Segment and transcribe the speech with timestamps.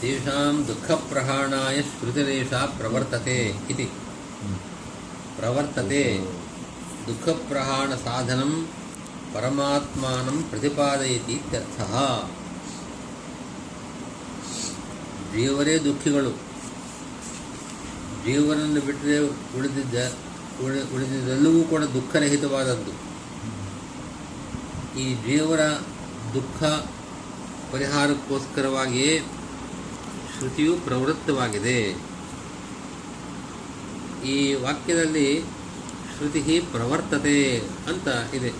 [0.00, 3.84] ತೇಷಾಂ ದುಃಖಪ್ರಹಾಣಾಯ ಶ್ರುತಿರೇಷಾ ಪ್ರವರ್ತತೆ ಇತಿ.
[5.36, 6.24] ಪ್ರವರ್ತತೆ,
[7.06, 8.68] ದುಃಖಪ್ರಹಾಣ ಸಾಧನಂ
[9.34, 12.24] ಪರಮಾತ್ಮಾನಂ ಪ್ರತಿಪಾದಯತಿ ಇತ್ಯರ್ಥಃ.
[15.34, 16.30] ಜೀವರೇ ದುಃಖಿಗಳು.
[18.24, 19.18] ಜೀವನನ್ನು ಬಿಟ್ಟರೆ
[19.58, 19.94] ಉಳಿದಿದ್ದ,
[20.64, 22.90] ಉಳಿ- ಉಳಿದಿದ್ದೆಲ್ಲವೂ ಕೂಡ ದುಃಖರಹಿತವಾದದ್ದು.
[24.98, 25.60] ಈ ಜೀವರ
[26.34, 26.62] ದುಃಖ
[27.74, 29.22] ಪರಿಹಾರಕ್ಕೋಸ್ಕರವಾಗಿಯೇ
[30.36, 31.78] ಶ್ರುತಿಯು ಪ್ರವೃತ್ತವಾಗಿದೆ.
[34.24, 35.40] ಈ ವಾಕ್ಯದಲ್ಲಿ
[36.16, 38.50] ಶ್ರುತಿ ಪ್ರವರ್ತತೆ ಅಂತ ಇದೆ.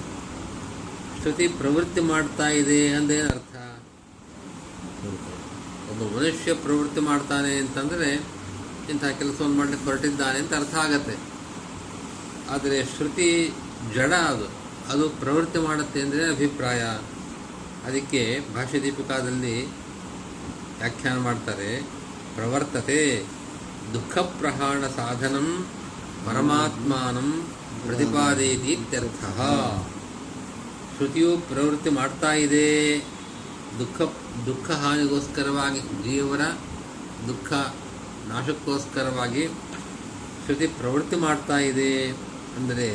[1.20, 3.56] ಶ್ರುತಿ ಪ್ರವೃತ್ತಿ ಮಾಡ್ತಾ ಇದೆ ಅಂದೇನು ಅರ್ಥ?
[5.90, 8.10] ಒಬ್ಬ ಮನುಷ್ಯ ಪ್ರವೃತ್ತಿ ಮಾಡ್ತಾನೆ ಅಂತಂದರೆ
[8.90, 11.16] ಇಂಥ ಕೆಲಸವನ್ನು ಮಾಡಲಿಕ್ಕೆ ಹೊರಟಿದ್ದಾನೆ ಅಂತ ಅರ್ಥ ಆಗತ್ತೆ.
[12.50, 13.52] ಆದರೆ ಶ್ರುತಿ
[13.94, 14.46] ಜಡ ಅದು.
[14.92, 16.82] ಅದು ಪ್ರವೃತ್ತಿ ಮಾಡುತ್ತೆ ಅಂದರೆ ಅಭಿಪ್ರಾಯ.
[17.86, 18.22] ಅದಕ್ಕೆ
[18.54, 19.56] ಭಾಷ್ಯ ದೀಪಿಕಾದಲ್ಲಿ
[20.78, 21.70] ವ್ಯಾಖ್ಯಾನ ಮಾಡ್ತಾರೆ,
[22.36, 23.00] ಪ್ರವರ್ತತೆ
[23.94, 25.48] ದುಃಖ ಪ್ರಹಾಣ ಸಾಧನಂ
[26.26, 27.28] ಪರಮಾತ್ಮಾನಂ
[27.84, 29.24] ಪ್ರತಿಪಾದೇತಿ ಇತ್ಯರ್ಥ.
[30.94, 32.68] ಶ್ರುತಿಯು ಪ್ರವೃತ್ತಿ ಮಾಡ್ತಾ ಇದೆ.
[33.78, 33.96] ದುಃಖ
[34.48, 36.42] ದುಃಖ ಹಾನಿಗೋಸ್ಕರವಾಗಿ ಜೀವರ
[37.28, 37.52] ದುಃಖ
[38.28, 39.44] ನಾಶಕ್ಕೋಸ್ಕರವಾಗಿ
[40.42, 41.92] ಶ್ರುತಿ ಪ್ರವೃತ್ತಿ ಮಾಡ್ತಾ ಇದೆ.
[42.56, 42.88] ಅಂದರೆ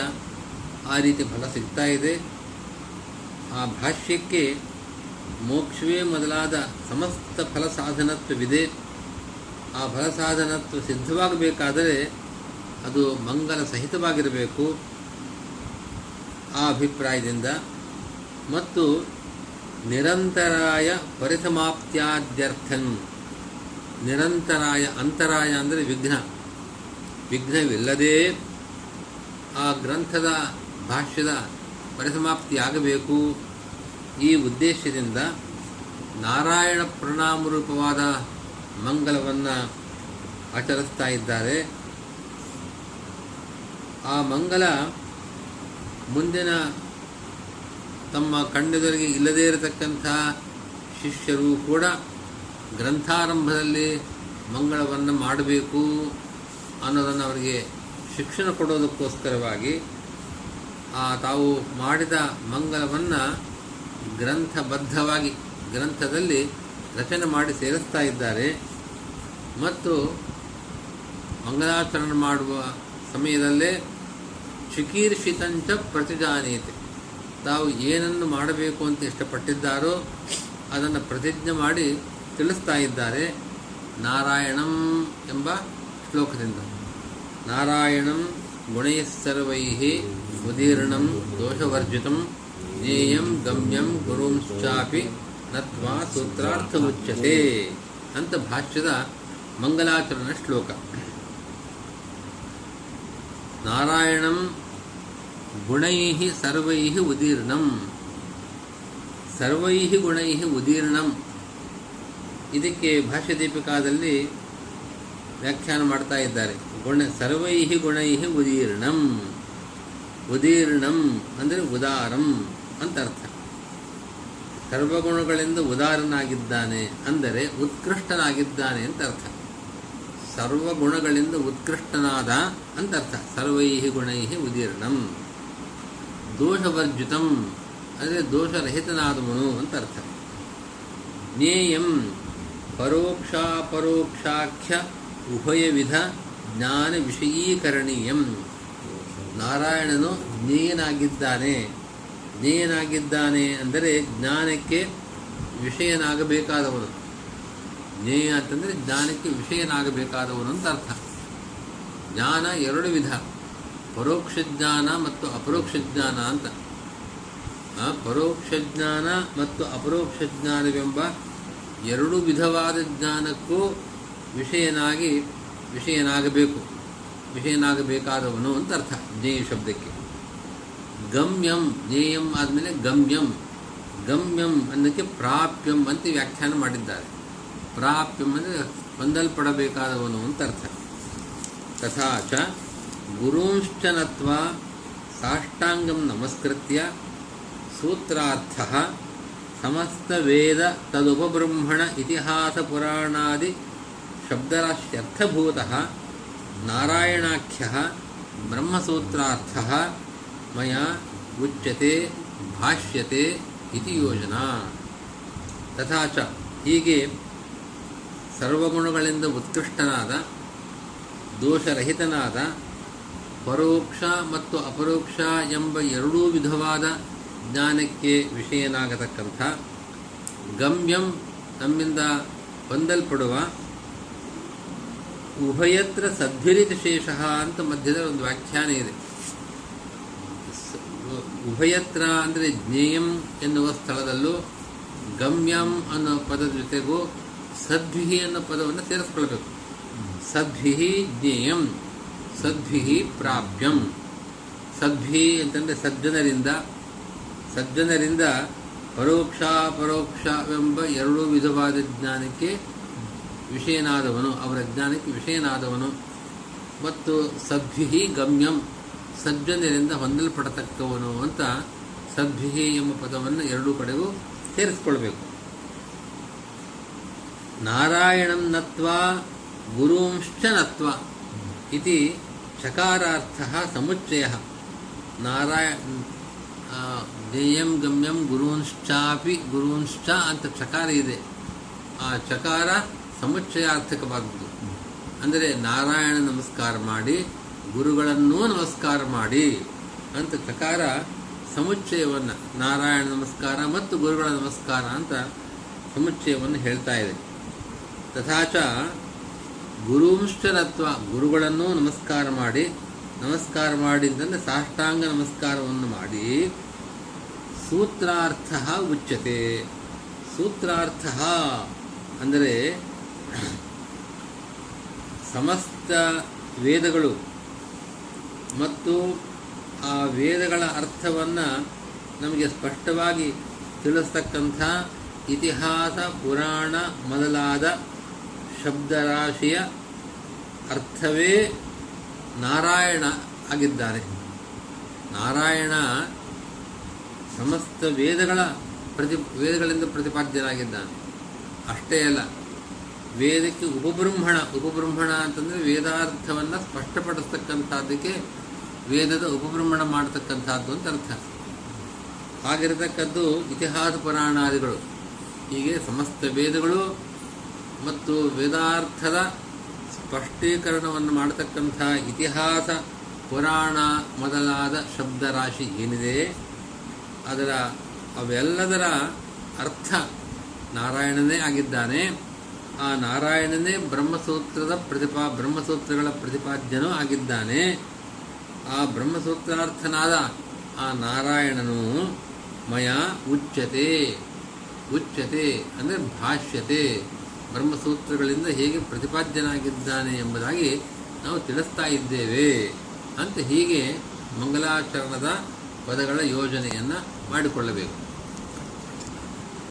[0.89, 2.15] ಆ ರೀತಿ ಫಲ ಸಿಗ್ತಾ ಇದೆ.
[3.55, 4.59] ಆ ಭಾಷ್ಯಕ್ಕೆ
[5.43, 6.55] ಮೋಕ್ಷವೇ ಮೊದಲಾದ
[6.91, 8.67] ಸಮಸ್ತ ಫಲ ಸಾಧನತ್ವವಿದೆ.
[9.77, 12.13] ಆ ಫಲ ಸಾಧನತ್ವ ಸಿದ್ಧವಾಗಬೇಕಾದರೆ
[12.87, 14.91] ಅದು ಮಂಗಲ ಸಹಿತವಾಗಿರಬೇಕು.
[16.57, 17.47] ಆ ಅಭಿಪ್ರಾಯದಿಂದ
[18.53, 19.07] ಮತ್ತು
[19.89, 23.01] ನಿರಂತರಾಯ ಪರಿಸಮಾಪ್ತ್ಯಾದ್ಯರ್ಥನ್.
[24.05, 26.13] ನಿರಂತರಾಯ ಅಂತರಾಯ ಅಂದರೆ ವಿಘ್ನ.
[27.31, 28.31] ವಿಘ್ನವಿಲ್ಲದೆ
[29.59, 30.55] ಆ ಗ್ರಂಥದ
[30.89, 31.29] ಭಾಷ್ಯದ
[31.99, 33.37] ಪರಿಸಮಾಪ್ತಿಯಾಗಬೇಕು
[34.23, 35.17] ಈ ಉದ್ದೇಶದಿಂದ
[36.21, 38.01] ನಾರಾಯಣ ಪ್ರಣಾಮರೂಪವಾದ
[38.85, 39.71] ಮಂಗಲವನ್ನು
[40.57, 41.71] ಆಚರಿಸ್ತಾ ಇದ್ದಾರೆ.
[44.05, 44.63] ಆ ಮಂಗಲ
[46.13, 46.49] ಮುಂದಿನ
[48.13, 50.07] ತಮ್ಮ ಕಣ್ಣೆದುರಿಗೆ ಇಲ್ಲದೇ ಇರತಕ್ಕಂಥ
[51.03, 51.85] ಶಿಷ್ಯರು ಕೂಡ
[52.77, 53.97] ಗ್ರಂಥಾರಂಭದಲ್ಲಿ
[54.53, 56.13] ಮಂಗಳವನ್ನು ಮಾಡಬೇಕು
[56.87, 57.67] ಅನ್ನೋದನ್ನು ಅವರಿಗೆ
[58.17, 59.83] ಶಿಕ್ಷಣ ಕೊಡೋದಕ್ಕೋಸ್ಕರವಾಗಿ,
[60.97, 62.13] ಆ ತಾವು ಮಾಡಿದ
[62.51, 63.41] ಮಂಗಳವನ್ನು
[64.19, 65.31] ಗ್ರಂಥಬದ್ಧವಾಗಿ,
[65.73, 66.45] ಗ್ರಂಥದಲ್ಲಿ
[66.99, 68.61] ರಚನೆ ಮಾಡಿ ಸೇರಿಸ್ತಾ ಇದ್ದಾರೆ.
[69.63, 70.19] ಮತ್ತು
[71.49, 72.63] ಮಂಗಲಾಚರಣೆ ಮಾಡುವ
[73.13, 73.90] ಸಮಯದಲ್ಲೇ
[74.75, 76.73] ಚಿಕೀರ್ಷಿತಂಚ ಪ್ರತಿಜಾನೀಯತೆ
[77.45, 80.05] ತಾವು ಏನನ್ನು ಮಾಡಬೇಕು ಅಂತ ಇಷ್ಟಪಟ್ಟಿದ್ದಾರೋ
[80.73, 81.99] ಅದನ್ನು ಪ್ರತಿಜ್ಞೆ ಮಾಡಿ
[82.37, 83.25] ತಿಳಿಸ್ತಾ ಇದ್ದಾರೆ.
[84.01, 84.73] ನಾರಾಯಣಂ
[85.31, 85.55] ಎಂಬ
[86.11, 86.61] ಶ್ಲೋಕದಿಂದ.
[87.49, 88.29] ನಾರಾಯಣಂ
[88.75, 89.65] ಗುಣಯಸ್ಸರ್ವೈ
[90.49, 91.07] ಉದೀರ್ಣಂ
[91.39, 92.29] ದೋಷವರ್ಜಿತಂ
[92.85, 95.03] ಜೇಯಂ ಗಮ್ಯಂ ಗುರುಂಶ್ಚಾಪಿ
[95.55, 97.37] ನತ್ವಾ ಸೂತ್ರಾರ್ಥಮುಚ್ಯತೆ
[98.17, 99.07] ಅಂತ ಭಾಷ್ಯದ
[99.61, 100.71] ಮಂಗಲಾಚರಣ ಶ್ಲೋಕ.
[103.65, 104.55] ನಾರಾಯಣಂ
[105.69, 107.91] ಗುಣೈಹಿ ಸರ್ವೈ ಉದೀರ್ಣಂ.
[109.39, 111.25] ಸರ್ವೈ ಗುಣೈ ಉದೀರ್ಣಂ.
[112.55, 114.31] ಇದಕ್ಕೆ ಭಾಷ್ಯದೀಪಿಕಾದಲ್ಲಿ
[115.41, 116.55] ವ್ಯಾಖ್ಯಾನ ಮಾಡ್ತಾ ಇದ್ದಾರೆ.
[116.85, 119.23] ಗುಣ ಸರ್ವೈ ಗುಣೈ ಉದೀರ್ಣಂ.
[120.33, 122.47] ಉದೀರ್ಣಂ ಅಂದರೆ ಉದಾರಂ
[122.83, 123.25] ಅಂತ ಅರ್ಥ.
[124.71, 129.40] ಸರ್ವಗುಣಗಳಿಂದ ಉದಾರನಾಗಿದ್ದಾನೆ ಅಂದರೆ ಉತ್ಕೃಷ್ಟನಾಗಿದ್ದಾನೆ ಅಂತ ಅರ್ಥ.
[130.37, 132.29] ಸರ್ವಗುಣಗಳಿಂದ ಉತ್ಕೃಷ್ಟನಾದ
[132.79, 135.17] ಅಂತ ಅರ್ಥ ಸರ್ವೈ ಗುಣೈ ಉದೀರ್ಣಂ.
[136.39, 137.55] ದೋಷವರ್ಜಿತಂ.
[138.01, 139.99] ಅಂದರೆ ದೋಷರಹಿತನಾದವನು ಅಂತ ಅರ್ಥ
[141.37, 142.15] ಜ್ಞೇಯಂ
[142.79, 144.83] ಪರೋಕ್ಷಾಪರೋಕ್ಷಾಖ್ಯ
[145.35, 145.95] ಉಭಯವಿಧ
[146.57, 148.45] ಜ್ಞಾನ ವಿಷಯೀಕರಣೀಯಂ.
[149.37, 151.69] ನಾರಾಯಣನು ಜ್ಞೇಯನಾಗಿದ್ದಾನೆ.
[152.41, 154.89] ಜ್ಞೇಯನಾಗಿದ್ದಾನೆ ಅಂದರೆ ಜ್ಞಾನಕ್ಕೆ
[155.63, 156.89] ವಿಷಯನಾಗಬೇಕಾದವನು.
[158.03, 160.91] ಜ್ಞೇಯ ಅಂತಂದರೆ ಜ್ಞಾನಕ್ಕೆ ವಿಷಯನಾಗಬೇಕಾದವನು ಅಂತ ಅರ್ಥ.
[162.15, 163.13] ಜ್ಞಾನ ಎರಡು ವಿಧ.
[163.97, 166.47] ಪರೋಕ್ಷ ಜ್ಞಾನ ಮತ್ತು ಅಪರೋಕ್ಷ ಜ್ಞಾನ ಅಂತ.
[168.07, 170.99] ಪರೋಕ್ಷ ಜ್ಞಾನ ಮತ್ತು ಅಪರೋಕ್ಷ ಜ್ಞಾನವೆಂಬ
[171.87, 173.77] ಎರಡು ವಿಧವಾದ ಜ್ಞಾನಕ್ಕೂ
[174.37, 175.21] ವಿಷಯನಾಗಿ
[175.73, 176.61] ವಿಷಯನಾಗಬೇಕು.
[177.35, 178.93] ವಿಷಯನಾಗಬೇಕಾದವನು ಅಂತ ಅರ್ಥ.
[179.21, 179.91] ಜ್ಞೇಯ ಶಬ್ದಕ್ಕೆ.
[181.13, 183.35] ಗಮ್ಯಂ, ಜ್ಞೇಯಂ ಆದಮೇಲೆ ಗಮ್ಯಂ.
[184.07, 187.20] ಗಮ್ಯಂ ಅನ್ನಕ್ಕೆ ಪ್ರಾಪ್ಯಂ ಅಂತ ವ್ಯಾಖ್ಯಾನ ಮಾಡಿದ್ದಾರೆ.
[187.75, 188.59] ಪ್ರಾಪ್ಯಂ ಅಂದರೆ
[188.99, 190.65] ಹೊಂದಲ್ಪಡಬೇಕಾದವನು ಅಂತ ಅರ್ಥ.
[191.81, 192.35] ತಥಾ ಚ
[193.21, 194.29] ಗುರುಂಶ್ಚನತ್ವ
[195.21, 196.93] ಸಾಷ್ಟಾಂಗಂ ನಮಸ್ಕೃತ್ಯ
[197.81, 198.57] ಸೂತ್ರಾರ್ಥ
[199.63, 200.61] ಸಮಸ್ತ ವೇದ
[200.93, 203.51] ತದುಪಬ್ರಹ್ಮಣ ಇತಿಹಾಸ ಪುರಾಣಾದಿ
[204.29, 205.59] ಶಬ್ದರಾಶ್ಯರ್ಥಭೂತ
[206.67, 207.65] ನಾರಾಯಣಾಖ್ಯ
[208.51, 209.55] ಬ್ರಹ್ಮಸೂತ್ರಾರ್ಥ
[210.57, 210.75] ಮಯ
[211.43, 211.93] ಉಚ್ಯತೆ
[212.61, 213.23] ಭಾಷ್ಯತೆ
[213.75, 214.45] ಇತಿ ಯೋಜನಾ.
[215.77, 216.19] ತಥಾ ಚ
[216.65, 216.97] ಹೀಗೆ
[218.41, 220.13] ಸರ್ವಗುಣಗಳಿಂದ ಉತ್ಕೃಷ್ಟನಾದ,
[221.43, 222.37] ದೋಷರಹಿತನಾದ,
[223.47, 225.21] ಪರೋಕ್ಷ ಮತ್ತು ಅಪರೋಕ್ಷ
[225.53, 226.85] ಎಂಬ ಎರಡೂ ವಿಧವಾದ
[227.53, 229.41] ಜ್ಞಾನಕ್ಕೆ ವಿಷಯನಾಗತಕ್ಕಂಥ,
[230.59, 231.05] ಗಮ್ಯಂ
[231.61, 231.99] ತಮ್ಮಿಂದ
[232.69, 233.35] ಹೊಂದಲ್ಪಡುವ
[235.49, 238.93] ಉಭಯತ್ರ ಸದ್ಭಿರಿತ ಶೇಷ ಅಂತ ಮಧ್ಯದ ಒಂದು ವ್ಯಾಖ್ಯಾನ ಇದೆ.
[241.51, 243.07] ಉಭಯತ್ರ ಅಂದರೆ ಜ್ಞೇಯಂ
[243.43, 244.35] ಎನ್ನುವ ಸ್ಥಳದಲ್ಲೂ
[245.19, 246.99] ಗಮ್ಯಂ ಅನ್ನೋ ಪದದ ಜೊತೆಗೂ
[247.69, 249.61] ಸದ್ಭಿಹಿ ಅನ್ನೋ ಪದವನ್ನು ಸೇರಿಸ್ಕೊಳ್ಬೇಕು.
[250.33, 251.81] ಸದ್ಭಿಹಿ ಜ್ಞೇಯಂ,
[252.43, 253.93] ಸದ್ಭಿಹಿ ಪ್ರಾಪ್ಯಂ.
[254.81, 256.47] ಸದ್ಭಿ ಅಂತಂದರೆ ಸಜ್ಜನರಿಂದ
[257.55, 258.21] ಸಜ್ಜನರಿಂದ
[258.97, 259.43] ಪರೋಕ್ಷ
[259.79, 262.59] ಪರೋಕ್ಷವೆಂಬ ಎರಡೂ ವಿಧವಾದ ಜ್ಞಾನಕ್ಕೆ
[263.53, 265.89] ವಿಷಯನಾದವನು, ಅವರ ಜ್ಞಾನಕ್ಕೆ ವಿಷಯನಾದವನು.
[266.85, 268.69] ಮತ್ತು ಸದ್ಭಿಹಿ ಗಮ್ಯಂ,
[269.25, 271.41] ಸಜ್ಜನರಿಂದ ಹೊಂದಲ್ಪಡತಕ್ಕವನು ಅಂತ
[272.17, 274.15] ಸದ್ಭಿಹಿ ಎಂಬ ಪದವನ್ನು ಎರಡೂ ಕಡೆಗೂ
[274.57, 275.30] ಸೇರಿಸ್ಕೊಳ್ಬೇಕು.
[277.63, 279.27] ನಾರಾಯಣಂ ನತ್ವಾ
[279.77, 280.87] ಗುರುಂಶ್ಚ ನತ್ವ
[281.73, 282.17] ಇತಿ
[282.63, 283.41] ಚಕಾರಾರ್ಥ
[283.75, 284.25] ಸಮುಚ್ಚಯ.
[285.21, 285.77] ನಾರಾಯಣ
[287.31, 291.19] ಜ್ಞೇಯಂ ಗಮ್ಯಂ ಗುರುಂಶ್ಚಾಪಿ ಗುರುಂಶ್ಚ ಅಂತ ಚಕಾರ ಇದೆ.
[292.01, 292.69] ಆ ಚಕಾರ
[293.21, 294.47] ಸಮುಚ್ಚಯಾರ್ಥಕವಾದದ್ದು.
[295.23, 297.27] ಅಂದರೆ ನಾರಾಯಣ ನಮಸ್ಕಾರ ಮಾಡಿ,
[297.73, 299.47] ಗುರುಗಳನ್ನೂ ನಮಸ್ಕಾರ ಮಾಡಿ
[300.19, 300.81] ಅಂತ ಚಕಾರ
[301.57, 305.13] ಸಮುಚ್ಚಯವನ್ನು, ನಾರಾಯಣ ನಮಸ್ಕಾರ ಮತ್ತು ಗುರುಗಳ ನಮಸ್ಕಾರ ಅಂತ
[305.95, 307.30] ಸಮುಚ್ಚಯವನ್ನು ಹೇಳ್ತಾ ಇದೆ.
[308.15, 308.57] ತಥಾಚ
[309.87, 312.65] ಗುರುಂಶ್ಚರತ್ವ, ಗುರುಗಳನ್ನು ನಮಸ್ಕಾರ ಮಾಡಿ,
[313.23, 316.27] ನಮಸ್ಕಾರ ಮಾಡಿದ್ದಂದ್ರೆ ಸಾಷ್ಟಾಂಗ ನಮಸ್ಕಾರವನ್ನು ಮಾಡಿ.
[317.67, 318.53] ಸೂತ್ರಾರ್ಥ
[318.93, 319.65] ಉಚ್ಯತೆ.
[320.37, 321.07] ಸೂತ್ರಾರ್ಥ
[322.23, 322.55] ಅಂದರೆ
[325.35, 325.91] ಸಮಸ್ತ
[326.63, 327.13] ವೇದಗಳು
[328.61, 328.95] ಮತ್ತು
[329.93, 331.47] ಆ ವೇದಗಳ ಅರ್ಥವನ್ನು
[332.23, 333.29] ನಮಗೆ ಸ್ಪಷ್ಟವಾಗಿ
[333.83, 334.61] ತಿಳಿಸ್ತಕ್ಕಂಥ
[335.31, 336.75] ಇತಿಹಾಸ, ಪುರಾಣ
[337.09, 337.65] ಮೊದಲಾದ
[338.65, 339.57] ಶಬ್ದರಾಶಿಯ
[340.71, 341.33] ಅರ್ಥವೇ
[342.41, 343.05] ನಾರಾಯಣ
[343.53, 344.01] ಆಗಿದ್ದಾರೆ.
[345.13, 345.75] ನಾರಾಯಣ
[347.39, 348.41] ಸಮಸ್ತ ವೇದಗಳ
[348.97, 350.93] ಪ್ರತಿ, ವೇದಗಳಿಂದ ಪ್ರತಿಪಾದ್ಯನಾಗಿದ್ದಾನೆ.
[351.69, 352.21] ಅಷ್ಟೇ ಅಲ್ಲ,
[353.17, 358.13] ವೇದಕ್ಕೆ ಉಪಬ್ರಹ್ಮಣ ಉಪಬ್ರಹ್ಮಣ ಅಂತಂದರೆ ವೇದಾರ್ಥವನ್ನು ಸ್ಪಷ್ಟಪಡಿಸ್ತಕ್ಕಂಥದ್ದಕ್ಕೆ
[358.89, 361.11] ವೇದದ ಉಪಬ್ರಹ್ಮಣ ಮಾಡತಕ್ಕಂಥದ್ದು ಅಂತ ಅರ್ಥ.
[362.47, 364.77] ಹಾಗಿರತಕ್ಕದ್ದು ಇತಿಹಾಸ ಪುರಾಣಾದಿಗಳು,
[365.51, 366.81] ಹೀಗೆ ಸಮಸ್ತ ವೇದಗಳು
[367.87, 369.19] ಮತ್ತು ವೇದಾರ್ಥದ
[369.95, 372.69] ಸ್ಪಷ್ಟೀಕರಣವನ್ನು ಮಾಡತಕ್ಕಂಥ ಇತಿಹಾಸ
[373.31, 373.77] ಪುರಾಣ
[374.21, 376.17] ಮೊದಲಾದ ಶಬ್ದರಾಶಿ ಏನಿದೆ,
[377.29, 377.51] ಅದರ
[378.21, 378.85] ಅವೆಲ್ಲದರ
[379.65, 379.91] ಅರ್ಥ
[380.75, 382.03] ನಾರಾಯಣನೇ ಆಗಿದ್ದಾನೆ.
[382.81, 387.63] ಆ ನಾರಾಯಣನೇ ಬ್ರಹ್ಮಸೂತ್ರದ ಪ್ರತಿಪಾ, ಬ್ರಹ್ಮಸೂತ್ರಗಳ ಪ್ರತಿಪಾದ್ಯನೂ ಆಗಿದ್ದಾನೆ.
[388.77, 390.15] ಆ ಬ್ರಹ್ಮಸೂತ್ರಾರ್ಥನಾದ
[390.81, 391.81] ಆ ನಾರಾಯಣನು
[392.71, 392.89] ಮಯ
[393.33, 393.89] ಉಚ್ಯತೆ
[394.95, 395.47] ಉಚ್ಯತೆ
[395.79, 396.85] ಅಂದರೆ ಭಾಷ್ಯತೆ.
[397.53, 400.77] ಬ್ರಹ್ಮಸೂತ್ರಗಳಿಂದ ಹೇಗೆ ಪ್ರತಿಪಾದ್ಯನಾಗಿದ್ದಾನೆ ಎಂಬುದಾಗಿ
[401.25, 402.67] ನಾವು ತಿಳಿಸ್ತಾ ಇದ್ದೇವೆ
[403.19, 403.99] ಅಂತ ಹೀಗೆ
[404.41, 405.45] ಮಂಗಲಾಚರಣದ
[405.87, 406.99] ಪದಗಳ ಯೋಜನೆಯನ್ನು
[407.31, 408.10] ಮಾಡಿಕೊಳ್ಳಬೇಕು.